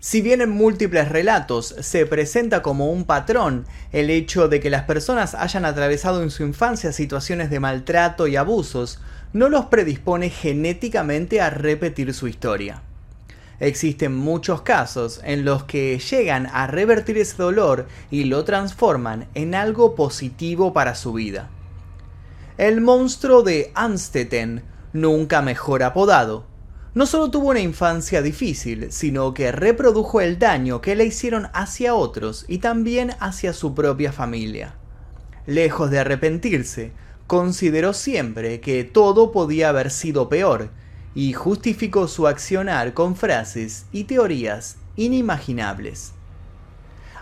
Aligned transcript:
Si 0.00 0.22
bien 0.22 0.40
en 0.40 0.50
múltiples 0.50 1.08
relatos 1.08 1.74
se 1.80 2.06
presenta 2.06 2.62
como 2.62 2.92
un 2.92 3.04
patrón 3.04 3.66
el 3.90 4.10
hecho 4.10 4.46
de 4.48 4.60
que 4.60 4.70
las 4.70 4.84
personas 4.84 5.34
hayan 5.34 5.64
atravesado 5.64 6.22
en 6.22 6.30
su 6.30 6.44
infancia 6.44 6.92
situaciones 6.92 7.50
de 7.50 7.58
maltrato 7.58 8.28
y 8.28 8.36
abusos, 8.36 9.00
no 9.32 9.48
los 9.48 9.66
predispone 9.66 10.30
genéticamente 10.30 11.40
a 11.40 11.50
repetir 11.50 12.14
su 12.14 12.28
historia. 12.28 12.82
Existen 13.58 14.14
muchos 14.14 14.62
casos 14.62 15.20
en 15.24 15.44
los 15.44 15.64
que 15.64 15.98
llegan 15.98 16.46
a 16.52 16.68
revertir 16.68 17.18
ese 17.18 17.42
dolor 17.42 17.88
y 18.08 18.24
lo 18.24 18.44
transforman 18.44 19.26
en 19.34 19.56
algo 19.56 19.96
positivo 19.96 20.72
para 20.72 20.94
su 20.94 21.12
vida. 21.12 21.50
El 22.56 22.80
monstruo 22.80 23.42
de 23.42 23.72
Amstetten, 23.74 24.62
nunca 24.92 25.42
mejor 25.42 25.82
apodado, 25.82 26.46
no 26.98 27.06
solo 27.06 27.30
tuvo 27.30 27.50
una 27.50 27.60
infancia 27.60 28.22
difícil, 28.22 28.90
sino 28.90 29.32
que 29.32 29.52
reprodujo 29.52 30.20
el 30.20 30.40
daño 30.40 30.80
que 30.80 30.96
le 30.96 31.04
hicieron 31.04 31.46
hacia 31.52 31.94
otros 31.94 32.44
y 32.48 32.58
también 32.58 33.12
hacia 33.20 33.52
su 33.52 33.72
propia 33.72 34.10
familia. 34.10 34.74
Lejos 35.46 35.92
de 35.92 36.00
arrepentirse, 36.00 36.90
consideró 37.28 37.92
siempre 37.92 38.60
que 38.60 38.82
todo 38.82 39.30
podía 39.30 39.68
haber 39.68 39.92
sido 39.92 40.28
peor 40.28 40.70
y 41.14 41.34
justificó 41.34 42.08
su 42.08 42.26
accionar 42.26 42.94
con 42.94 43.14
frases 43.14 43.86
y 43.92 44.02
teorías 44.02 44.78
inimaginables. 44.96 46.14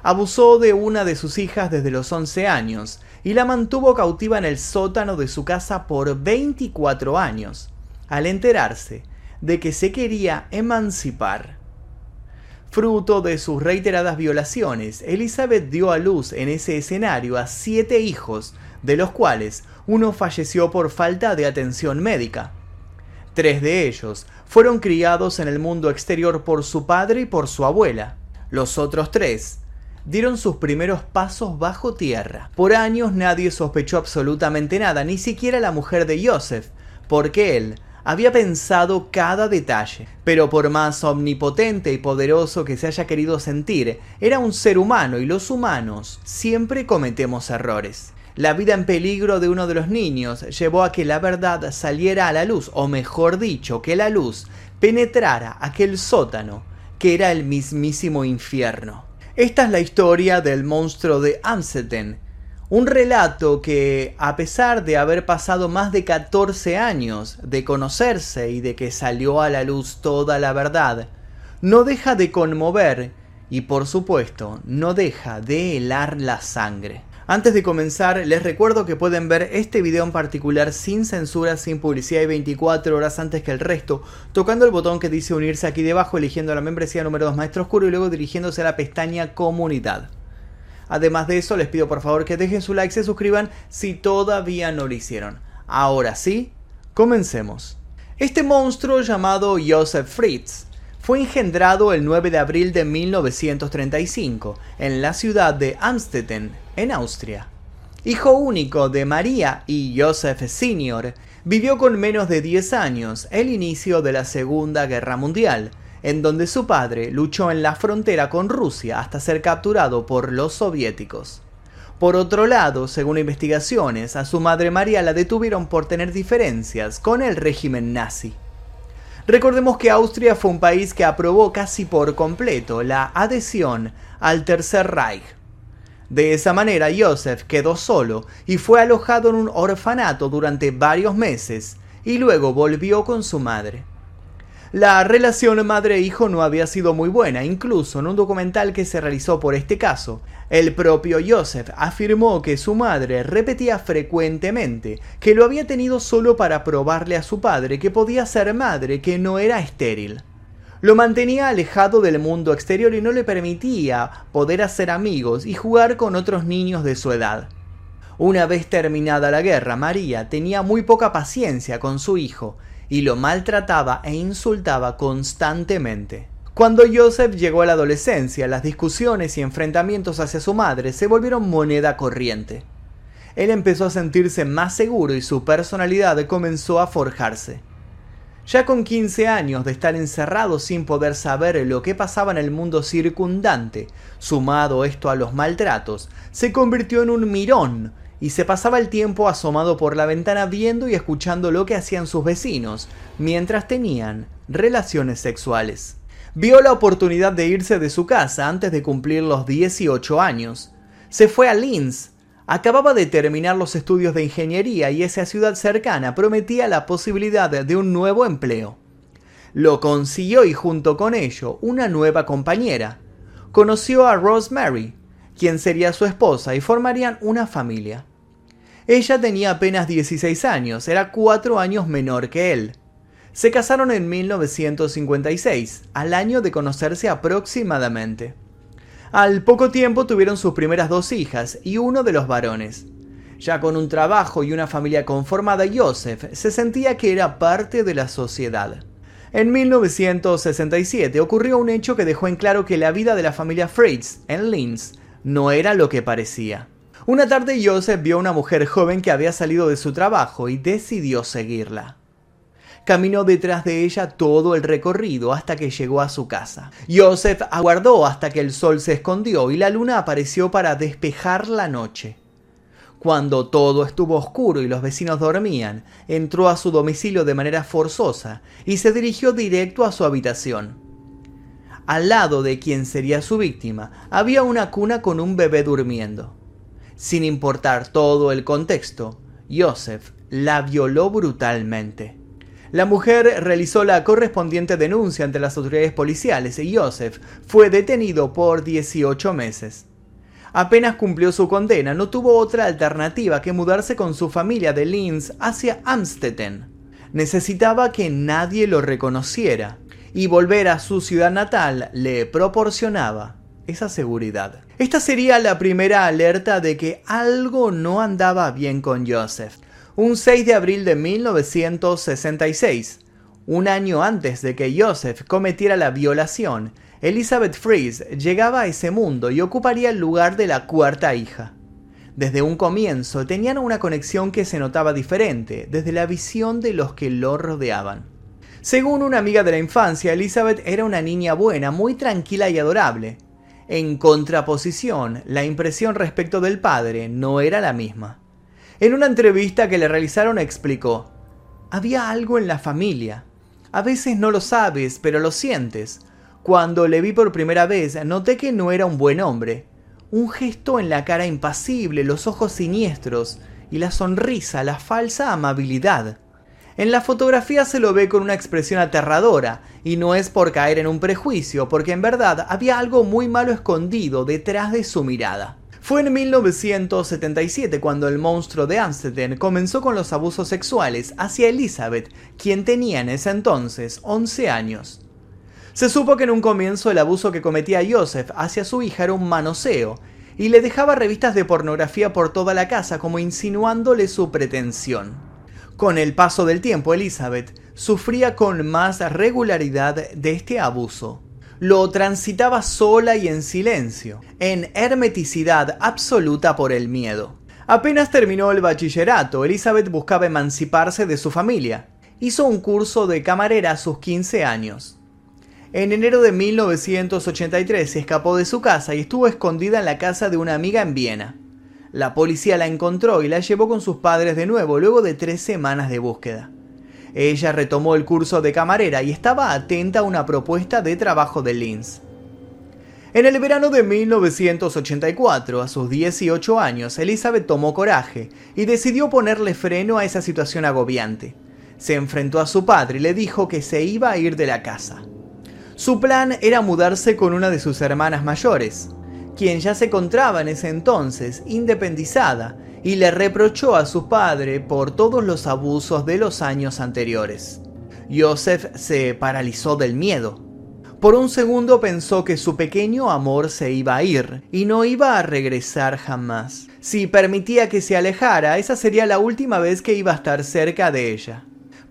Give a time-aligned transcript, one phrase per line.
[0.02, 4.46] Abusó de una de sus hijas desde los 11 años y la mantuvo cautiva en
[4.46, 7.68] el sótano de su casa por 24 años,
[8.08, 9.02] al enterarse
[9.40, 11.56] de que se quería emancipar.
[12.70, 18.54] Fruto de sus reiteradas violaciones, Elizabeth dio a luz en ese escenario a siete hijos,
[18.82, 22.52] de los cuales uno falleció por falta de atención médica.
[23.34, 27.64] Tres de ellos fueron criados en el mundo exterior por su padre y por su
[27.64, 28.16] abuela.
[28.50, 29.60] Los otros tres
[30.04, 32.50] dieron sus primeros pasos bajo tierra.
[32.54, 36.68] Por años nadie sospechó absolutamente nada, ni siquiera la mujer de Joseph,
[37.08, 43.04] porque él había pensado cada detalle, pero por más omnipotente y poderoso que se haya
[43.04, 48.12] querido sentir, era un ser humano y los humanos siempre cometemos errores.
[48.36, 52.28] La vida en peligro de uno de los niños llevó a que la verdad saliera
[52.28, 54.46] a la luz, o mejor dicho, que la luz
[54.78, 56.62] penetrara aquel sótano,
[57.00, 59.04] que era el mismísimo infierno.
[59.34, 62.20] Esta es la historia del monstruo de Amstetten,
[62.68, 68.60] un relato que, a pesar de haber pasado más de 14 años de conocerse y
[68.60, 71.08] de que salió a la luz toda la verdad,
[71.60, 73.12] no deja de conmover
[73.50, 77.02] y por supuesto no deja de helar la sangre.
[77.28, 81.80] Antes de comenzar, les recuerdo que pueden ver este video en particular sin censura, sin
[81.80, 84.02] publicidad y 24 horas antes que el resto,
[84.32, 87.86] tocando el botón que dice unirse aquí debajo, eligiendo la membresía número 2 Maestro Oscuro
[87.86, 90.10] y luego dirigiéndose a la pestaña Comunidad.
[90.88, 94.72] Además de eso, les pido por favor que dejen su like se suscriban si todavía
[94.72, 95.40] no lo hicieron.
[95.66, 96.52] Ahora sí,
[96.94, 97.76] comencemos.
[98.18, 100.66] Este monstruo llamado Joseph Fritz
[101.00, 107.48] fue engendrado el 9 de abril de 1935 en la ciudad de Amstetten, en Austria.
[108.04, 111.14] Hijo único de María y Joseph Sr.,
[111.44, 115.70] vivió con menos de 10 años el inicio de la Segunda Guerra Mundial
[116.06, 120.52] en donde su padre luchó en la frontera con Rusia hasta ser capturado por los
[120.52, 121.42] soviéticos.
[121.98, 127.22] Por otro lado, según investigaciones, a su madre María la detuvieron por tener diferencias con
[127.22, 128.34] el régimen nazi.
[129.26, 134.86] Recordemos que Austria fue un país que aprobó casi por completo la adhesión al Tercer
[134.88, 135.24] Reich.
[136.08, 141.78] De esa manera, Joseph quedó solo y fue alojado en un orfanato durante varios meses
[142.04, 143.82] y luego volvió con su madre.
[144.76, 149.40] La relación madre-hijo no había sido muy buena, incluso en un documental que se realizó
[149.40, 150.20] por este caso.
[150.50, 156.62] El propio Joseph afirmó que su madre repetía frecuentemente que lo había tenido solo para
[156.62, 160.22] probarle a su padre que podía ser madre, que no era estéril.
[160.82, 165.96] Lo mantenía alejado del mundo exterior y no le permitía poder hacer amigos y jugar
[165.96, 167.48] con otros niños de su edad.
[168.18, 172.58] Una vez terminada la guerra, María tenía muy poca paciencia con su hijo
[172.88, 176.28] y lo maltrataba e insultaba constantemente.
[176.54, 181.50] Cuando Joseph llegó a la adolescencia, las discusiones y enfrentamientos hacia su madre se volvieron
[181.50, 182.62] moneda corriente.
[183.34, 187.60] Él empezó a sentirse más seguro y su personalidad comenzó a forjarse.
[188.46, 192.52] Ya con 15 años de estar encerrado sin poder saber lo que pasaba en el
[192.52, 193.88] mundo circundante,
[194.18, 199.28] sumado esto a los maltratos, se convirtió en un mirón y se pasaba el tiempo
[199.28, 202.88] asomado por la ventana viendo y escuchando lo que hacían sus vecinos
[203.18, 205.96] mientras tenían relaciones sexuales.
[206.34, 210.72] Vio la oportunidad de irse de su casa antes de cumplir los 18 años.
[211.08, 212.10] Se fue a Linz.
[212.46, 217.76] Acababa de terminar los estudios de ingeniería y esa ciudad cercana prometía la posibilidad de
[217.76, 218.76] un nuevo empleo.
[219.52, 223.00] Lo consiguió y junto con ello una nueva compañera.
[223.52, 224.94] Conoció a Rosemary,
[225.38, 228.04] quien sería su esposa, y formarían una familia.
[228.86, 232.72] Ella tenía apenas 16 años, era cuatro años menor que él.
[233.32, 238.34] Se casaron en 1956, al año de conocerse aproximadamente.
[239.12, 242.86] Al poco tiempo tuvieron sus primeras dos hijas y uno de los varones.
[243.38, 247.94] Ya con un trabajo y una familia conformada, Joseph se sentía que era parte de
[247.94, 248.84] la sociedad.
[249.32, 253.68] En 1967 ocurrió un hecho que dejó en claro que la vida de la familia
[253.68, 254.92] Fritz en Linz
[255.26, 256.68] no era lo que parecía.
[257.04, 260.56] Una tarde Joseph vio a una mujer joven que había salido de su trabajo y
[260.56, 261.96] decidió seguirla.
[262.84, 266.70] Caminó detrás de ella todo el recorrido hasta que llegó a su casa.
[266.88, 271.66] Joseph aguardó hasta que el sol se escondió y la luna apareció para despejar la
[271.66, 272.16] noche.
[273.00, 278.42] Cuando todo estuvo oscuro y los vecinos dormían, entró a su domicilio de manera forzosa
[278.64, 280.85] y se dirigió directo a su habitación.
[281.86, 286.34] Al lado de quien sería su víctima había una cuna con un bebé durmiendo.
[286.96, 292.16] Sin importar todo el contexto, Joseph la violó brutalmente.
[292.72, 298.64] La mujer realizó la correspondiente denuncia ante las autoridades policiales y Joseph fue detenido por
[298.64, 299.86] 18 meses.
[300.52, 305.34] Apenas cumplió su condena, no tuvo otra alternativa que mudarse con su familia de Linz
[305.38, 306.66] hacia Amstetten.
[307.12, 309.78] Necesitaba que nadie lo reconociera
[310.16, 313.36] y volver a su ciudad natal le proporcionaba
[313.68, 314.64] esa seguridad.
[314.78, 319.58] Esta sería la primera alerta de que algo no andaba bien con Joseph
[319.96, 323.00] un 6 de abril de 1966,
[323.46, 329.30] un año antes de que Joseph cometiera la violación, Elizabeth Fries llegaba a ese mundo
[329.30, 331.54] y ocuparía el lugar de la cuarta hija.
[332.14, 336.92] Desde un comienzo tenían una conexión que se notaba diferente, desde la visión de los
[336.92, 338.15] que lo rodeaban.
[338.66, 343.16] Según una amiga de la infancia, Elizabeth era una niña buena, muy tranquila y adorable.
[343.68, 348.18] En contraposición, la impresión respecto del padre no era la misma.
[348.80, 351.12] En una entrevista que le realizaron explicó,
[351.70, 353.22] había algo en la familia.
[353.70, 356.00] A veces no lo sabes, pero lo sientes.
[356.42, 359.68] Cuando le vi por primera vez, noté que no era un buen hombre.
[360.10, 363.38] Un gesto en la cara impasible, los ojos siniestros
[363.70, 366.18] y la sonrisa, la falsa amabilidad.
[366.78, 370.78] En la fotografía se lo ve con una expresión aterradora, y no es por caer
[370.78, 375.56] en un prejuicio, porque en verdad había algo muy malo escondido detrás de su mirada.
[375.80, 382.10] Fue en 1977 cuando el monstruo de Amsterdam comenzó con los abusos sexuales hacia Elizabeth,
[382.36, 385.00] quien tenía en ese entonces 11 años.
[385.72, 389.14] Se supo que en un comienzo el abuso que cometía Joseph hacia su hija era
[389.14, 389.94] un manoseo,
[390.36, 395.25] y le dejaba revistas de pornografía por toda la casa como insinuándole su pretensión.
[395.76, 401.22] Con el paso del tiempo, Elizabeth sufría con más regularidad de este abuso
[401.58, 407.38] lo transitaba sola y en silencio, en hermeticidad absoluta por el miedo.
[407.66, 411.88] Apenas terminó el bachillerato, Elizabeth buscaba emanciparse de su familia.
[412.20, 414.98] Hizo un curso de camarera a sus 15 años.
[415.72, 420.30] En enero de 1983 se escapó de su casa y estuvo escondida en la casa
[420.30, 421.36] de una amiga en Viena.
[421.96, 425.40] La policía la encontró y la llevó con sus padres de nuevo luego de tres
[425.40, 426.50] semanas de búsqueda.
[427.14, 431.54] Ella retomó el curso de camarera y estaba atenta a una propuesta de trabajo de
[431.54, 432.02] Linz.
[433.14, 439.54] En el verano de 1984, a sus 18 años, Elizabeth tomó coraje y decidió ponerle
[439.54, 441.34] freno a esa situación agobiante.
[441.78, 444.62] Se enfrentó a su padre y le dijo que se iba a ir de la
[444.62, 445.02] casa.
[445.76, 448.90] Su plan era mudarse con una de sus hermanas mayores,
[449.36, 454.90] quien ya se encontraba en ese entonces independizada y le reprochó a su padre por
[454.90, 457.60] todos los abusos de los años anteriores.
[458.10, 460.42] Joseph se paralizó del miedo.
[461.00, 465.18] Por un segundo pensó que su pequeño amor se iba a ir y no iba
[465.18, 466.68] a regresar jamás.
[466.80, 470.90] Si permitía que se alejara, esa sería la última vez que iba a estar cerca
[470.90, 471.44] de ella.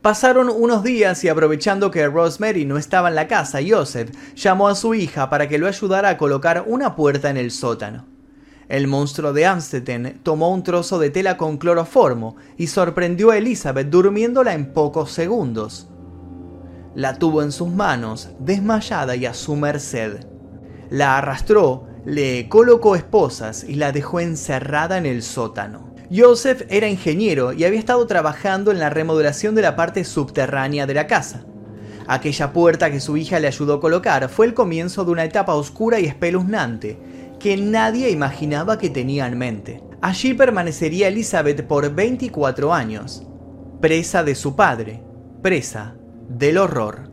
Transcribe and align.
Pasaron 0.05 0.50
unos 0.50 0.83
días 0.83 1.24
y 1.24 1.29
aprovechando 1.29 1.89
que 1.89 2.07
Rosemary 2.07 2.63
no 2.63 2.77
estaba 2.77 3.09
en 3.09 3.15
la 3.15 3.27
casa, 3.27 3.57
Joseph 3.67 4.12
llamó 4.35 4.67
a 4.67 4.75
su 4.75 4.93
hija 4.93 5.31
para 5.31 5.50
que 5.50 5.57
lo 5.57 5.67
ayudara 5.67 6.09
a 6.09 6.17
colocar 6.19 6.63
una 6.67 6.95
puerta 6.95 7.31
en 7.31 7.38
el 7.38 7.50
sótano. 7.50 8.05
El 8.69 8.85
monstruo 8.85 9.33
de 9.33 9.47
Amstetten 9.47 10.19
tomó 10.21 10.53
un 10.53 10.62
trozo 10.62 11.00
de 11.00 11.09
tela 11.09 11.38
con 11.38 11.57
cloroformo 11.57 12.35
y 12.55 12.67
sorprendió 12.67 13.31
a 13.31 13.38
Elizabeth 13.38 13.89
durmiéndola 13.89 14.53
en 14.53 14.74
pocos 14.74 15.12
segundos. 15.12 15.89
La 16.93 17.17
tuvo 17.17 17.41
en 17.41 17.51
sus 17.51 17.69
manos, 17.69 18.29
desmayada 18.38 19.15
y 19.15 19.25
a 19.25 19.33
su 19.33 19.55
merced. 19.55 20.27
La 20.91 21.17
arrastró, 21.17 21.88
le 22.05 22.47
colocó 22.47 22.95
esposas 22.95 23.63
y 23.63 23.74
la 23.74 23.91
dejó 23.91 24.19
encerrada 24.19 25.00
en 25.00 25.07
el 25.07 25.24
sótano. 25.24 25.94
Joseph 26.13 26.63
era 26.69 26.88
ingeniero 26.88 27.53
y 27.53 27.63
había 27.63 27.79
estado 27.79 28.05
trabajando 28.07 28.71
en 28.71 28.79
la 28.79 28.89
remodelación 28.89 29.55
de 29.55 29.62
la 29.62 29.75
parte 29.75 30.03
subterránea 30.03 30.85
de 30.85 30.93
la 30.93 31.07
casa. 31.07 31.45
Aquella 32.07 32.53
puerta 32.53 32.91
que 32.91 33.00
su 33.00 33.17
hija 33.17 33.39
le 33.39 33.47
ayudó 33.47 33.75
a 33.75 33.81
colocar 33.81 34.29
fue 34.29 34.45
el 34.45 34.53
comienzo 34.53 35.05
de 35.05 35.12
una 35.12 35.24
etapa 35.24 35.55
oscura 35.55 36.00
y 36.00 36.05
espeluznante, 36.05 37.00
que 37.39 37.57
nadie 37.57 38.12
imaginaba 38.12 38.77
que 38.77 38.89
tenía 38.89 39.25
en 39.25 39.38
mente. 39.38 39.83
Allí 40.01 40.35
permanecería 40.35 41.07
Elizabeth 41.07 41.65
por 41.65 41.93
24 41.93 42.74
años, 42.74 43.24
presa 43.81 44.24
de 44.24 44.35
su 44.35 44.55
padre, 44.55 45.01
presa 45.41 45.95
del 46.29 46.59
horror. 46.59 47.09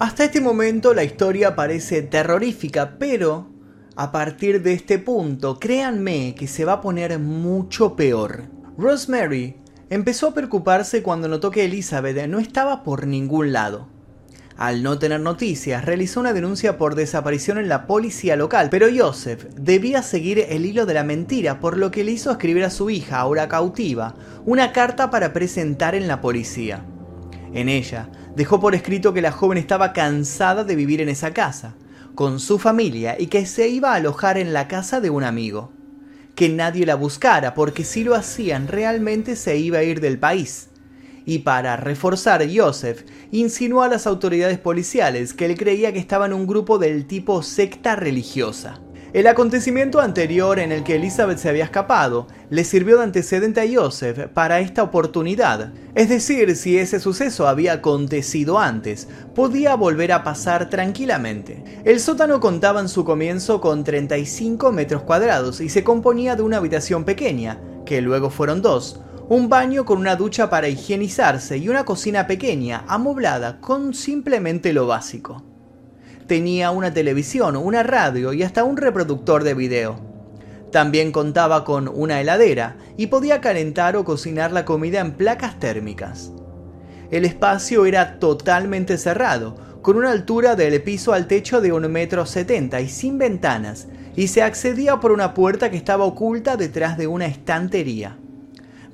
Hasta 0.00 0.24
este 0.24 0.40
momento 0.40 0.94
la 0.94 1.04
historia 1.04 1.54
parece 1.54 2.02
terrorífica, 2.02 2.96
pero 2.98 3.51
a 3.96 4.12
partir 4.12 4.62
de 4.62 4.72
este 4.72 4.98
punto, 4.98 5.58
créanme 5.58 6.34
que 6.34 6.46
se 6.46 6.64
va 6.64 6.74
a 6.74 6.80
poner 6.80 7.18
mucho 7.18 7.96
peor. 7.96 8.44
Rosemary 8.76 9.56
empezó 9.90 10.28
a 10.28 10.34
preocuparse 10.34 11.02
cuando 11.02 11.28
notó 11.28 11.50
que 11.50 11.64
Elizabeth 11.64 12.26
no 12.26 12.38
estaba 12.38 12.82
por 12.82 13.06
ningún 13.06 13.52
lado. 13.52 13.88
Al 14.56 14.82
no 14.82 14.98
tener 14.98 15.20
noticias, 15.20 15.84
realizó 15.84 16.20
una 16.20 16.32
denuncia 16.32 16.78
por 16.78 16.94
desaparición 16.94 17.58
en 17.58 17.68
la 17.68 17.86
policía 17.86 18.36
local, 18.36 18.68
pero 18.70 18.86
Joseph 18.94 19.44
debía 19.56 20.02
seguir 20.02 20.46
el 20.48 20.66
hilo 20.66 20.86
de 20.86 20.94
la 20.94 21.04
mentira, 21.04 21.58
por 21.58 21.76
lo 21.76 21.90
que 21.90 22.04
le 22.04 22.12
hizo 22.12 22.30
escribir 22.30 22.64
a 22.64 22.70
su 22.70 22.90
hija, 22.90 23.18
ahora 23.18 23.48
cautiva, 23.48 24.14
una 24.44 24.72
carta 24.72 25.10
para 25.10 25.32
presentar 25.32 25.94
en 25.94 26.06
la 26.06 26.20
policía. 26.20 26.84
En 27.54 27.68
ella, 27.68 28.08
Dejó 28.36 28.60
por 28.60 28.74
escrito 28.74 29.12
que 29.12 29.20
la 29.20 29.30
joven 29.30 29.58
estaba 29.58 29.92
cansada 29.92 30.64
de 30.64 30.74
vivir 30.74 31.02
en 31.02 31.10
esa 31.10 31.34
casa, 31.34 31.74
con 32.14 32.40
su 32.40 32.58
familia, 32.58 33.16
y 33.18 33.26
que 33.26 33.46
se 33.46 33.68
iba 33.68 33.92
a 33.92 33.96
alojar 33.96 34.38
en 34.38 34.52
la 34.52 34.68
casa 34.68 35.00
de 35.00 35.10
un 35.10 35.24
amigo. 35.24 35.72
Que 36.34 36.48
nadie 36.48 36.86
la 36.86 36.94
buscara, 36.94 37.54
porque 37.54 37.84
si 37.84 38.04
lo 38.04 38.14
hacían 38.14 38.68
realmente 38.68 39.36
se 39.36 39.58
iba 39.58 39.78
a 39.78 39.82
ir 39.82 40.00
del 40.00 40.18
país. 40.18 40.68
Y 41.24 41.40
para 41.40 41.76
reforzar, 41.76 42.44
Joseph 42.52 43.04
insinuó 43.30 43.82
a 43.82 43.88
las 43.88 44.06
autoridades 44.06 44.58
policiales 44.58 45.34
que 45.34 45.46
él 45.46 45.56
creía 45.56 45.92
que 45.92 45.98
estaba 45.98 46.26
en 46.26 46.32
un 46.32 46.46
grupo 46.46 46.78
del 46.78 47.06
tipo 47.06 47.42
secta 47.42 47.96
religiosa. 47.96 48.80
El 49.12 49.26
acontecimiento 49.26 50.00
anterior 50.00 50.58
en 50.58 50.72
el 50.72 50.84
que 50.84 50.94
Elizabeth 50.94 51.36
se 51.36 51.50
había 51.50 51.64
escapado 51.64 52.28
le 52.48 52.64
sirvió 52.64 52.96
de 52.96 53.02
antecedente 53.02 53.60
a 53.60 53.66
Joseph 53.70 54.28
para 54.32 54.60
esta 54.60 54.82
oportunidad. 54.82 55.74
Es 55.94 56.08
decir, 56.08 56.56
si 56.56 56.78
ese 56.78 56.98
suceso 56.98 57.46
había 57.46 57.74
acontecido 57.74 58.58
antes, 58.58 59.08
podía 59.34 59.74
volver 59.74 60.12
a 60.12 60.24
pasar 60.24 60.70
tranquilamente. 60.70 61.62
El 61.84 62.00
sótano 62.00 62.40
contaba 62.40 62.80
en 62.80 62.88
su 62.88 63.04
comienzo 63.04 63.60
con 63.60 63.84
35 63.84 64.72
metros 64.72 65.02
cuadrados 65.02 65.60
y 65.60 65.68
se 65.68 65.84
componía 65.84 66.34
de 66.34 66.42
una 66.44 66.56
habitación 66.56 67.04
pequeña, 67.04 67.60
que 67.84 68.00
luego 68.00 68.30
fueron 68.30 68.62
dos, 68.62 69.02
un 69.28 69.50
baño 69.50 69.84
con 69.84 69.98
una 69.98 70.16
ducha 70.16 70.48
para 70.48 70.68
higienizarse 70.68 71.58
y 71.58 71.68
una 71.68 71.84
cocina 71.84 72.26
pequeña, 72.26 72.86
amoblada 72.88 73.60
con 73.60 73.92
simplemente 73.92 74.72
lo 74.72 74.86
básico 74.86 75.51
tenía 76.32 76.70
una 76.70 76.94
televisión, 76.94 77.56
una 77.56 77.82
radio 77.82 78.32
y 78.32 78.42
hasta 78.42 78.64
un 78.64 78.78
reproductor 78.78 79.44
de 79.44 79.52
video. 79.52 80.00
También 80.70 81.12
contaba 81.12 81.62
con 81.62 81.88
una 81.88 82.22
heladera 82.22 82.78
y 82.96 83.08
podía 83.08 83.42
calentar 83.42 83.96
o 83.96 84.04
cocinar 84.06 84.50
la 84.50 84.64
comida 84.64 85.00
en 85.00 85.12
placas 85.12 85.58
térmicas. 85.58 86.32
El 87.10 87.26
espacio 87.26 87.84
era 87.84 88.18
totalmente 88.18 88.96
cerrado, 88.96 89.58
con 89.82 89.98
una 89.98 90.10
altura 90.10 90.56
del 90.56 90.80
piso 90.80 91.12
al 91.12 91.26
techo 91.26 91.60
de 91.60 91.70
un 91.70 91.92
metro 91.92 92.24
setenta 92.24 92.80
y 92.80 92.88
sin 92.88 93.18
ventanas, 93.18 93.88
y 94.16 94.28
se 94.28 94.42
accedía 94.42 95.00
por 95.00 95.12
una 95.12 95.34
puerta 95.34 95.70
que 95.70 95.76
estaba 95.76 96.06
oculta 96.06 96.56
detrás 96.56 96.96
de 96.96 97.08
una 97.08 97.26
estantería. 97.26 98.16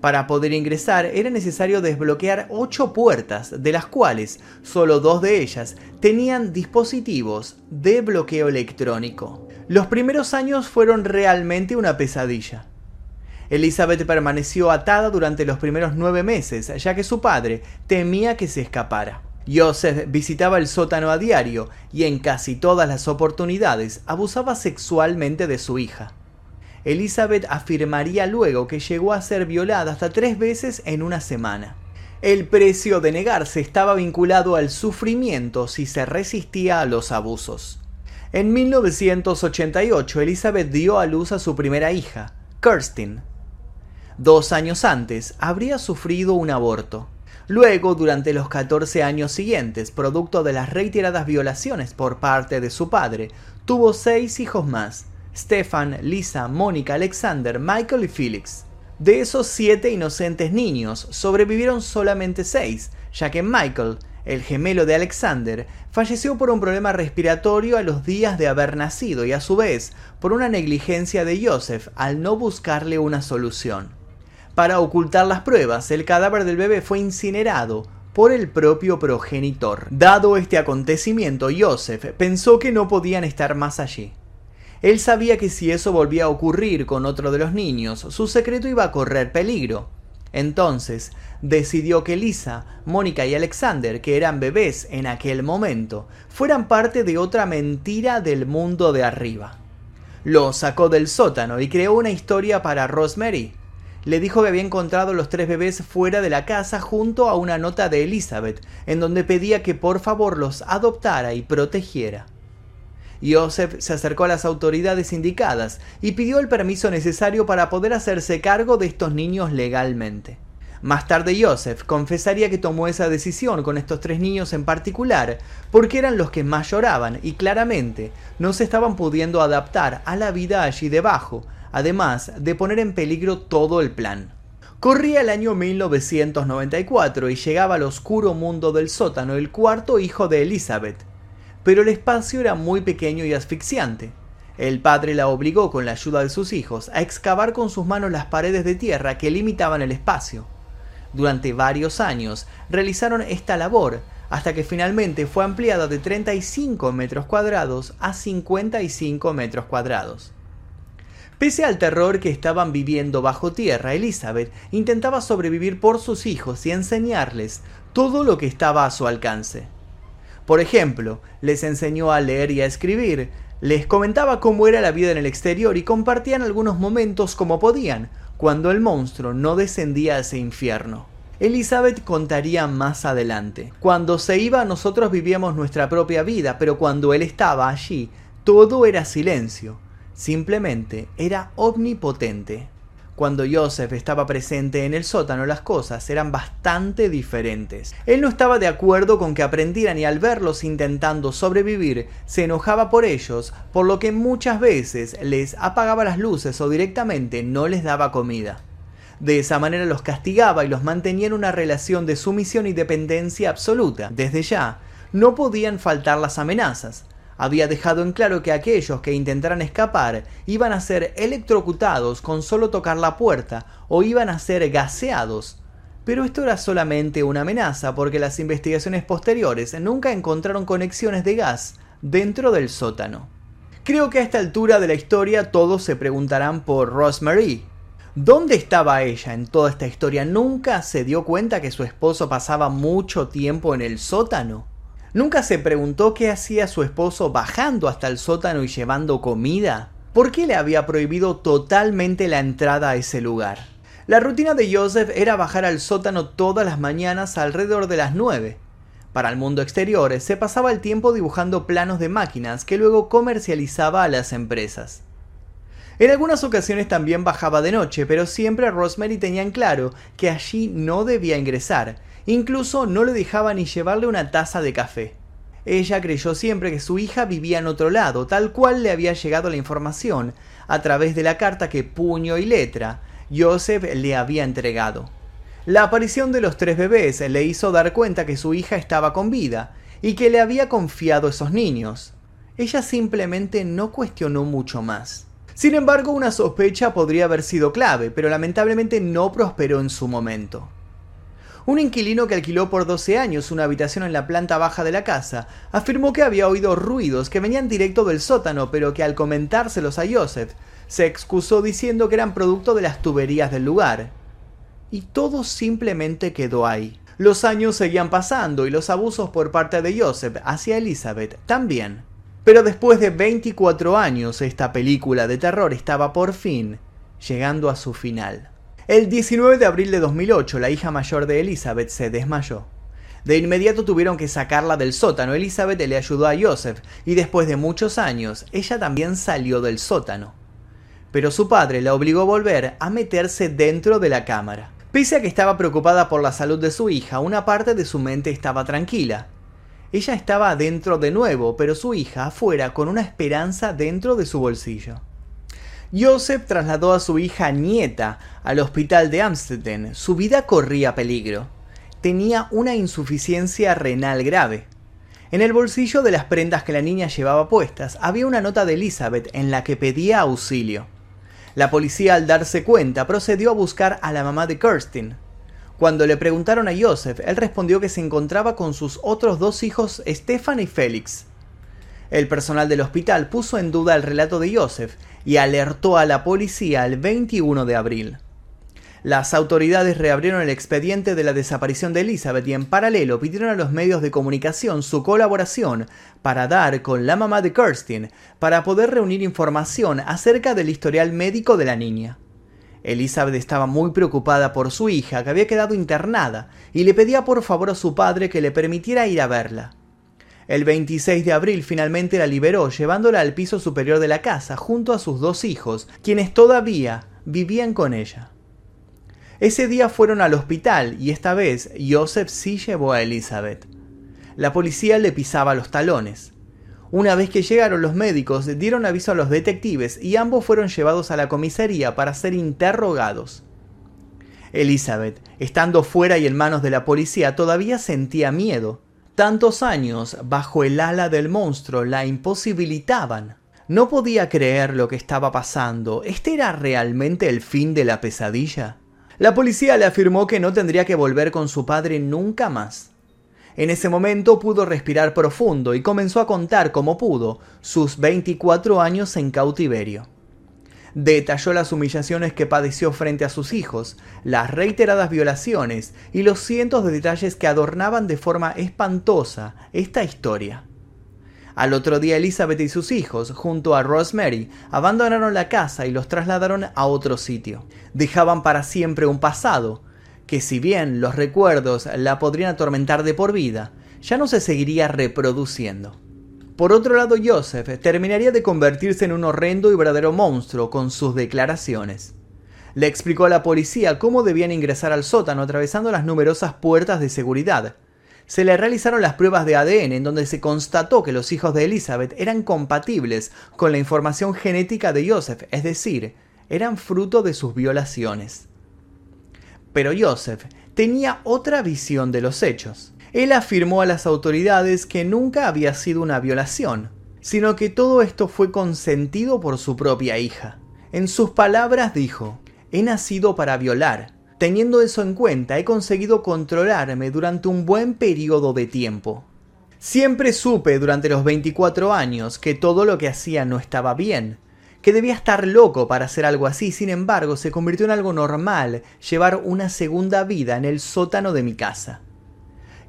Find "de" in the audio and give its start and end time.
3.62-3.72, 5.22-5.40, 7.70-8.00, 25.46-25.58, 33.00-33.12, 50.42-50.52, 52.60-52.68, 58.98-59.20, 64.86-64.94, 68.38-68.48, 71.24-71.44, 87.32-87.38, 97.02-97.18, 98.92-99.02, 106.20-106.30, 107.88-108.04, 118.76-118.86, 132.38-132.54, 140.28-140.42, 146.22-146.30, 148.64-148.74, 155.86-155.98, 198.60-198.68, 209.18-209.40, 212.06-212.14, 231.22-231.36, 234.80-234.88, 254.52-254.74, 257.86-257.96, 261.98-262.10, 267.62-267.72, 274.60-274.74, 281.14-281.22, 286.30-286.42, 304.84-304.90, 312.72-312.80, 319.82-320.00, 322.98-323.10, 325.28-325.36, 329.58-329.66, 329.90-330.00, 331.26-331.40, 333.22-333.36, 337.46-337.56, 343.98-344.08, 346.58-346.70, 347.74-347.84, 350.96-351.10, 354.16-354.24, 359.10-359.22, 366.02-366.10, 368.66-368.74, 374.46-374.58, 384.38-384.54, 387.66-387.76, 391.14-391.22, 391.92-392.00, 394.00-394.10, 397.42-397.52, 401.58-401.66, 411.26-411.32, 413.98-414.08, 436.62-436.70, 447.74-447.84, 466.84-466.92, 468.06-468.16, 483.02-483.12, 488.32-488.42, 496.98-497.10, 499.46-499.54, 501.54-501.64, 504.92-505.08, 507.22-507.34, 512.10-512.20, 528.52-528.66, 541.32-541.42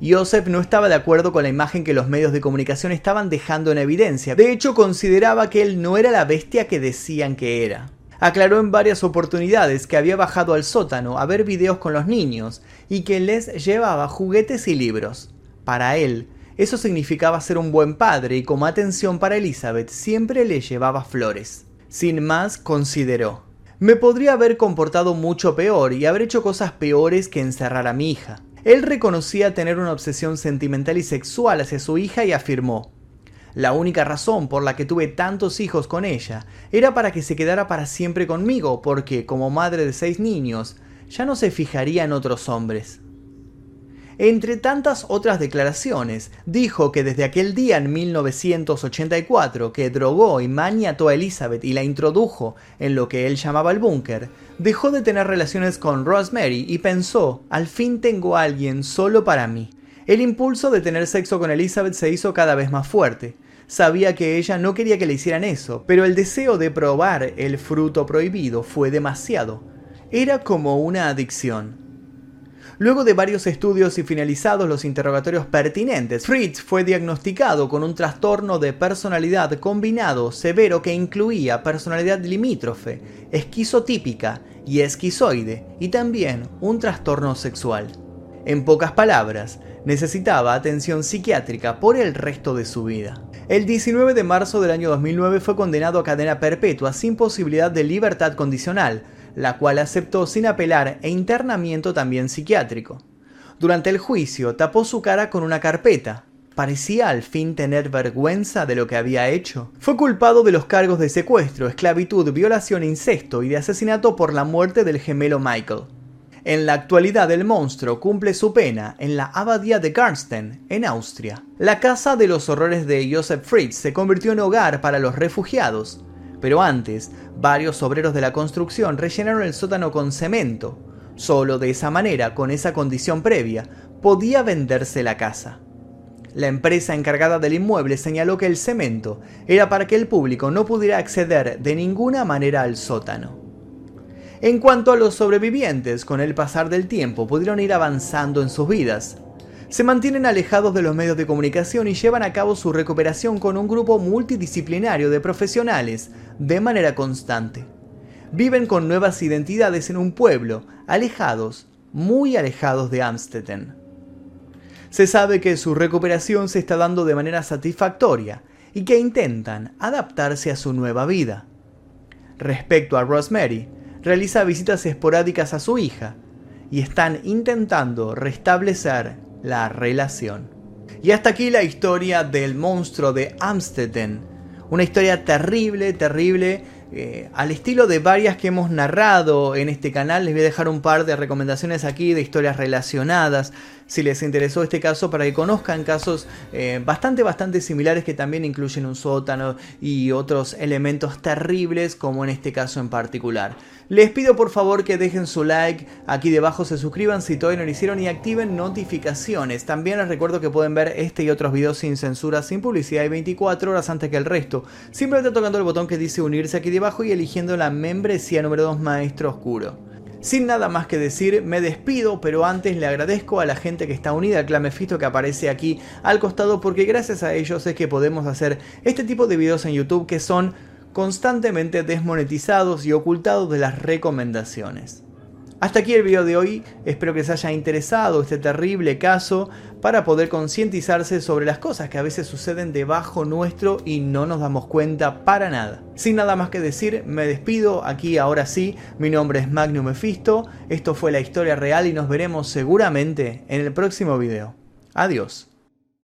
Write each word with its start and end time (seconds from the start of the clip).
Joseph 0.02 0.48
no 0.48 0.62
estaba 0.62 0.88
de 0.88 0.96
acuerdo 0.96 1.34
con 1.34 1.44
la 1.44 1.50
imagen 1.50 1.84
que 1.84 1.94
los 1.94 2.08
medios 2.08 2.32
de 2.32 2.40
comunicación 2.40 2.94
estaban 2.94 3.30
dejando 3.30 3.72
en 3.72 3.78
evidencia, 3.78 4.34
de 4.34 4.52
hecho 4.52 4.74
consideraba 4.74 5.50
que 5.50 5.62
él 5.62 5.82
no 5.82 5.98
era 5.98 6.10
la 6.10 6.24
bestia 6.24 6.68
que 6.68 6.80
decían 6.80 7.36
que 7.36 7.66
era. 7.66 7.90
Aclaró 8.22 8.60
en 8.60 8.72
varias 8.72 9.04
oportunidades 9.04 9.88
que 9.88 9.98
había 9.98 10.16
bajado 10.16 10.54
al 10.54 10.64
sótano 10.64 11.20
a 11.20 11.26
ver 11.26 11.44
videos 11.44 11.80
con 11.80 11.92
los 11.94 12.06
niños 12.06 12.62
y 12.88 13.02
que 13.02 13.20
les 13.20 13.66
llevaba 13.66 14.08
juguetes 14.08 14.68
y 14.70 14.76
libros. 14.76 15.32
Para 15.66 15.98
él, 15.98 16.28
eso 16.56 16.78
significaba 16.78 17.40
ser 17.42 17.58
un 17.58 17.72
buen 17.72 17.96
padre 17.96 18.38
y 18.38 18.44
como 18.44 18.66
atención 18.66 19.20
para 19.20 19.38
Elizabeth 19.38 19.90
siempre 19.90 20.46
le 20.46 20.62
llevaba 20.62 21.04
flores. 21.04 21.66
Sin 21.90 22.24
más, 22.24 22.58
consideró. 22.58 23.44
Me 23.80 23.96
podría 23.96 24.34
haber 24.34 24.58
comportado 24.58 25.14
mucho 25.14 25.56
peor 25.56 25.94
y 25.94 26.06
haber 26.06 26.22
hecho 26.24 26.44
cosas 26.44 26.74
peores 26.74 27.30
que 27.30 27.40
encerrar 27.40 27.88
a 27.88 27.94
mi 27.94 28.12
hija. 28.12 28.42
Él 28.64 28.84
reconocía 28.84 29.54
tener 29.54 29.78
una 29.80 29.92
obsesión 29.92 30.38
sentimental 30.38 30.98
y 30.98 31.04
sexual 31.04 31.62
hacia 31.62 31.80
su 31.80 31.98
hija 31.98 32.26
y 32.26 32.34
afirmó, 32.34 32.92
la 33.56 33.74
única 33.74 34.04
razón 34.04 34.48
por 34.48 34.64
la 34.64 34.76
que 34.76 34.86
tuve 34.86 35.08
tantos 35.08 35.60
hijos 35.60 35.88
con 35.88 36.06
ella 36.06 36.46
era 36.72 36.94
para 36.94 37.12
que 37.12 37.22
se 37.22 37.36
quedara 37.36 37.68
para 37.68 37.86
siempre 37.86 38.28
conmigo, 38.28 38.82
porque, 38.82 39.26
como 39.26 39.50
madre 39.50 39.86
de 39.86 39.94
seis 39.94 40.20
niños, 40.20 40.76
ya 41.10 41.26
no 41.26 41.36
se 41.36 41.50
fijaría 41.50 42.04
en 42.04 42.12
otros 42.12 42.48
hombres. 42.48 43.02
Entre 44.22 44.58
tantas 44.58 45.06
otras 45.08 45.40
declaraciones, 45.40 46.32
dijo 46.46 46.92
que 46.92 47.06
desde 47.06 47.24
aquel 47.24 47.56
día 47.56 47.78
en 47.78 47.94
1984 47.94 49.72
que 49.72 49.90
drogó 49.90 50.42
y 50.42 50.50
maniató 50.50 51.08
a 51.08 51.14
Elizabeth 51.14 51.64
y 51.64 51.72
la 51.72 51.84
introdujo 51.84 52.58
en 52.80 52.96
lo 52.96 53.08
que 53.08 53.28
él 53.28 53.38
llamaba 53.38 53.72
el 53.72 53.80
búnker, 53.80 54.30
dejó 54.58 54.92
de 54.92 55.04
tener 55.04 55.26
relaciones 55.26 55.78
con 55.78 56.04
Rosemary 56.04 56.66
y 56.68 56.80
pensó, 56.80 57.46
al 57.50 57.68
fin 57.68 58.02
tengo 58.02 58.36
a 58.36 58.42
alguien 58.42 58.84
solo 58.84 59.24
para 59.24 59.48
mí. 59.48 59.70
El 60.06 60.20
impulso 60.20 60.70
de 60.70 60.82
tener 60.82 61.08
sexo 61.08 61.40
con 61.40 61.50
Elizabeth 61.50 61.94
se 61.94 62.10
hizo 62.10 62.34
cada 62.34 62.56
vez 62.56 62.72
más 62.72 62.90
fuerte. 62.90 63.38
Sabía 63.68 64.16
que 64.16 64.36
ella 64.38 64.58
no 64.58 64.74
quería 64.74 64.98
que 64.98 65.06
le 65.06 65.14
hicieran 65.14 65.46
eso, 65.46 65.86
pero 65.88 66.04
el 66.04 66.14
deseo 66.14 66.58
de 66.58 66.72
probar 66.72 67.36
el 67.38 67.58
fruto 67.58 68.06
prohibido 68.06 68.64
fue 68.64 68.92
demasiado. 68.92 69.64
Era 70.12 70.44
como 70.44 70.84
una 70.84 71.08
adicción. 71.08 71.89
Luego 72.82 73.04
de 73.04 73.12
varios 73.12 73.46
estudios 73.46 73.98
y 73.98 74.04
finalizados 74.04 74.66
los 74.70 74.86
interrogatorios 74.86 75.46
pertinentes, 75.46 76.26
Fritz 76.26 76.62
fue 76.62 76.86
diagnosticado 76.86 77.68
con 77.68 77.84
un 77.84 77.94
trastorno 77.94 78.58
de 78.58 78.72
personalidad 78.72 79.52
combinado 79.60 80.32
severo 80.32 80.82
que 80.82 80.94
incluía 80.94 81.62
personalidad 81.62 82.24
limítrofe, 82.24 83.02
esquizotípica 83.34 84.40
y 84.66 84.80
esquizoide, 84.80 85.66
y 85.82 85.90
también 85.90 86.44
un 86.62 86.80
trastorno 86.80 87.36
sexual. 87.36 87.88
En 88.46 88.64
pocas 88.64 88.94
palabras, 88.94 89.60
necesitaba 89.84 90.54
atención 90.54 91.04
psiquiátrica 91.04 91.82
por 91.82 91.98
el 91.98 92.14
resto 92.14 92.56
de 92.56 92.64
su 92.64 92.86
vida. 92.86 93.22
El 93.50 93.66
19 93.66 94.14
de 94.14 94.24
marzo 94.24 94.62
del 94.62 94.72
año 94.72 94.90
2009 94.90 95.42
fue 95.42 95.58
condenado 95.58 96.00
a 96.00 96.06
cadena 96.06 96.40
perpetua 96.40 96.94
sin 96.94 97.18
posibilidad 97.18 97.72
de 97.72 97.84
libertad 97.84 98.36
condicional, 98.36 99.04
la 99.40 99.58
cual 99.58 99.80
aceptó 99.80 100.28
sin 100.28 100.46
apelar 100.46 101.00
e 101.02 101.08
internamiento 101.08 101.94
también 101.94 102.28
psiquiátrico. 102.28 102.98
Durante 103.58 103.90
el 103.90 103.98
juicio 103.98 104.58
tapó 104.58 104.84
su 104.84 105.02
cara 105.02 105.30
con 105.30 105.44
una 105.44 105.62
carpeta. 105.62 106.26
Parecía 106.56 107.08
al 107.08 107.24
fin 107.24 107.56
tener 107.56 107.88
vergüenza 107.88 108.66
de 108.66 108.76
lo 108.76 108.86
que 108.86 108.98
había 108.98 109.30
hecho. 109.30 109.72
Fue 109.80 109.96
culpado 109.96 110.44
de 110.44 110.52
los 110.52 110.66
cargos 110.66 111.00
de 111.00 111.08
secuestro, 111.08 111.70
esclavitud, 111.70 112.30
violación, 112.34 112.84
incesto 112.84 113.42
y 113.42 113.48
de 113.48 113.56
asesinato 113.56 114.18
por 114.18 114.34
la 114.34 114.44
muerte 114.44 114.84
del 114.84 115.00
gemelo 115.00 115.40
Michael. 115.40 115.84
En 116.44 116.66
la 116.66 116.74
actualidad 116.74 117.32
el 117.32 117.46
monstruo 117.46 118.02
cumple 118.02 118.34
su 118.34 118.52
pena 118.52 118.98
en 119.00 119.16
la 119.16 119.28
abadía 119.28 119.80
de 119.80 119.92
Garsten, 119.92 120.66
en 120.68 120.84
Austria. 120.84 121.46
La 121.58 121.80
casa 121.80 122.18
de 122.18 122.28
los 122.28 122.50
horrores 122.50 122.86
de 122.88 123.10
Joseph 123.10 123.46
Fritz 123.46 123.78
se 123.78 123.94
convirtió 123.94 124.34
en 124.34 124.42
hogar 124.42 124.82
para 124.82 125.00
los 125.00 125.16
refugiados, 125.16 126.04
pero 126.42 126.62
antes, 126.62 127.12
varios 127.40 127.82
obreros 127.84 128.14
de 128.14 128.22
la 128.22 128.34
construcción 128.34 128.98
rellenaron 128.98 129.44
el 129.44 129.54
sótano 129.54 129.92
con 129.92 130.12
cemento. 130.12 130.78
Solo 131.16 131.60
de 131.60 131.70
esa 131.70 131.92
manera, 131.92 132.34
con 132.34 132.52
esa 132.52 132.74
condición 132.74 133.22
previa, 133.22 133.64
podía 134.02 134.44
venderse 134.44 135.04
la 135.04 135.18
casa. 135.18 135.60
La 136.34 136.48
empresa 136.48 136.94
encargada 136.94 137.40
del 137.40 137.54
inmueble 137.54 137.98
señaló 137.98 138.38
que 138.38 138.46
el 138.46 138.56
cemento 138.56 139.20
era 139.48 139.68
para 139.68 139.88
que 139.88 139.96
el 139.96 140.08
público 140.08 140.52
no 140.52 140.66
pudiera 140.66 140.98
acceder 140.98 141.60
de 141.60 141.76
ninguna 141.76 142.24
manera 142.24 142.62
al 142.62 142.78
sótano. 142.78 143.40
En 144.42 144.60
cuanto 144.60 144.94
a 144.94 144.96
los 144.96 145.16
sobrevivientes, 145.16 146.06
con 146.06 146.22
el 146.22 146.36
pasar 146.36 146.70
del 146.70 146.88
tiempo 146.88 147.28
pudieron 147.28 147.60
ir 147.60 147.74
avanzando 147.74 148.42
en 148.42 148.50
sus 148.50 148.70
vidas. 148.70 149.18
Se 149.70 149.84
mantienen 149.84 150.26
alejados 150.26 150.74
de 150.74 150.82
los 150.82 150.96
medios 150.96 151.16
de 151.16 151.28
comunicación 151.28 151.88
y 151.88 151.94
llevan 151.94 152.24
a 152.24 152.34
cabo 152.34 152.56
su 152.56 152.74
recuperación 152.74 153.38
con 153.38 153.56
un 153.56 153.68
grupo 153.68 154.00
multidisciplinario 154.00 155.12
de 155.12 155.20
profesionales 155.20 156.10
de 156.40 156.60
manera 156.60 156.96
constante. 156.96 157.66
Viven 158.32 158.66
con 158.66 158.88
nuevas 158.88 159.22
identidades 159.22 159.92
en 159.92 159.98
un 159.98 160.14
pueblo, 160.14 160.64
alejados, 160.88 161.68
muy 161.94 162.36
alejados 162.36 162.90
de 162.90 163.04
Amstetten. 163.04 163.76
Se 164.90 165.06
sabe 165.06 165.40
que 165.40 165.56
su 165.56 165.76
recuperación 165.76 166.50
se 166.50 166.58
está 166.58 166.76
dando 166.76 167.06
de 167.06 167.14
manera 167.14 167.44
satisfactoria 167.44 168.42
y 168.74 168.86
que 168.86 168.98
intentan 168.98 169.76
adaptarse 169.78 170.50
a 170.50 170.56
su 170.56 170.74
nueva 170.74 171.06
vida. 171.06 171.46
Respecto 172.40 172.98
a 172.98 173.04
Rosemary, 173.04 173.68
realiza 174.02 174.44
visitas 174.44 174.88
esporádicas 174.88 175.54
a 175.54 175.60
su 175.60 175.78
hija 175.78 176.16
y 176.72 176.82
están 176.82 177.20
intentando 177.24 178.16
restablecer 178.16 179.29
la 179.44 179.70
relación. 179.70 180.50
Y 181.02 181.12
hasta 181.12 181.30
aquí 181.30 181.50
la 181.50 181.64
historia 181.64 182.24
del 182.24 182.56
monstruo 182.56 183.14
de 183.14 183.36
Amstetten. 183.40 184.22
Una 184.70 184.84
historia 184.84 185.24
terrible, 185.24 185.94
terrible, 185.94 186.64
eh, 186.92 187.30
al 187.34 187.52
estilo 187.52 187.88
de 187.88 188.00
varias 188.00 188.36
que 188.38 188.48
hemos 188.48 188.70
narrado 188.70 189.56
en 189.56 189.70
este 189.70 189.92
canal. 189.92 190.26
Les 190.26 190.34
voy 190.34 190.42
a 190.42 190.46
dejar 190.46 190.68
un 190.68 190.82
par 190.82 191.06
de 191.06 191.16
recomendaciones 191.16 191.86
aquí 191.86 192.14
de 192.14 192.22
historias 192.22 192.58
relacionadas 192.58 193.54
si 193.90 194.04
les 194.04 194.22
interesó 194.22 194.62
este 194.62 194.80
caso, 194.80 195.10
para 195.10 195.26
que 195.26 195.34
conozcan 195.34 195.84
casos 195.84 196.28
eh, 196.54 196.80
bastante, 196.86 197.24
bastante 197.24 197.60
similares 197.60 198.04
que 198.04 198.14
también 198.14 198.46
incluyen 198.46 198.86
un 198.86 198.96
sótano 198.96 199.56
y 199.82 200.12
otros 200.12 200.54
elementos 200.54 201.24
terribles, 201.24 201.96
como 201.96 202.24
en 202.24 202.30
este 202.30 202.54
caso 202.54 202.80
en 202.80 202.90
particular. 202.90 203.58
Les 203.90 204.12
pido 204.12 204.36
por 204.36 204.52
favor 204.52 204.84
que 204.84 205.00
dejen 205.00 205.26
su 205.26 205.44
like, 205.44 205.88
aquí 206.06 206.30
debajo 206.30 206.66
se 206.66 206.78
suscriban 206.78 207.24
si 207.24 207.38
todavía 207.38 207.58
no 207.58 207.66
lo 207.66 207.72
hicieron 207.72 208.00
y 208.00 208.08
activen 208.08 208.56
notificaciones. 208.56 209.66
También 209.66 209.98
les 209.98 210.08
recuerdo 210.08 210.40
que 210.40 210.52
pueden 210.52 210.76
ver 210.76 210.94
este 210.96 211.24
y 211.24 211.32
otros 211.32 211.52
videos 211.52 211.80
sin 211.80 211.98
censura, 211.98 212.44
sin 212.44 212.62
publicidad 212.62 213.04
y 213.04 213.10
24 213.10 213.72
horas 213.72 213.90
antes 213.90 214.12
que 214.12 214.18
el 214.18 214.26
resto. 214.26 214.64
Simplemente 214.92 215.32
tocando 215.32 215.58
el 215.58 215.64
botón 215.64 215.88
que 215.88 215.98
dice 215.98 216.22
unirse 216.22 216.58
aquí 216.58 216.70
debajo 216.70 217.04
y 217.04 217.12
eligiendo 217.12 217.58
la 217.58 217.72
membresía 217.72 218.44
número 218.44 218.62
2 218.66 218.80
Maestro 218.80 219.32
Oscuro. 219.32 219.89
Sin 220.22 220.48
nada 220.48 220.68
más 220.68 220.86
que 220.86 220.98
decir, 220.98 221.44
me 221.44 221.62
despido, 221.62 222.20
pero 222.20 222.44
antes 222.46 222.76
le 222.76 222.86
agradezco 222.86 223.40
a 223.40 223.46
la 223.46 223.56
gente 223.56 223.88
que 223.88 223.94
está 223.94 224.12
unida 224.12 224.40
al 224.40 224.46
clan 224.46 224.64
Mephisto 224.64 224.98
que 224.98 225.06
aparece 225.06 225.50
aquí 225.50 225.80
al 226.04 226.20
costado, 226.20 226.60
porque 226.60 226.84
gracias 226.84 227.24
a 227.24 227.34
ellos 227.34 227.66
es 227.66 227.74
que 227.74 227.88
podemos 227.88 228.28
hacer 228.28 228.60
este 228.84 229.06
tipo 229.06 229.28
de 229.28 229.38
videos 229.38 229.66
en 229.66 229.74
YouTube 229.74 230.08
que 230.08 230.20
son 230.20 230.56
constantemente 230.92 231.84
desmonetizados 231.84 232.86
y 232.86 232.92
ocultados 232.92 233.50
de 233.50 233.60
las 233.60 233.80
recomendaciones. 233.80 235.04
Hasta 235.62 235.80
aquí 235.80 235.94
el 235.94 236.04
video 236.04 236.24
de 236.24 236.38
hoy, 236.38 236.64
espero 236.86 237.14
que 237.14 237.20
les 237.20 237.30
haya 237.30 237.52
interesado 237.52 238.22
este 238.22 238.38
terrible 238.38 238.98
caso 238.98 239.50
para 239.82 240.06
poder 240.06 240.30
concientizarse 240.30 241.20
sobre 241.20 241.46
las 241.46 241.58
cosas 241.58 241.90
que 241.90 241.98
a 241.98 242.02
veces 242.02 242.28
suceden 242.28 242.72
debajo 242.72 243.26
nuestro 243.26 243.78
y 243.84 244.00
no 244.00 244.26
nos 244.26 244.40
damos 244.40 244.68
cuenta 244.68 245.26
para 245.26 245.50
nada. 245.50 245.84
Sin 245.96 246.16
nada 246.16 246.38
más 246.38 246.50
que 246.50 246.62
decir, 246.62 247.04
me 247.06 247.28
despido 247.28 247.84
aquí 247.84 248.18
ahora 248.18 248.46
sí, 248.46 248.78
mi 249.00 249.10
nombre 249.10 249.40
es 249.40 249.52
Magnum 249.52 249.88
Mephisto, 249.88 250.48
esto 250.70 250.96
fue 250.96 251.12
la 251.12 251.20
historia 251.20 251.58
real 251.58 251.88
y 251.88 251.94
nos 251.94 252.08
veremos 252.08 252.48
seguramente 252.48 253.44
en 253.50 253.60
el 253.60 253.74
próximo 253.74 254.18
video. 254.18 254.56
Adiós. 254.94 255.49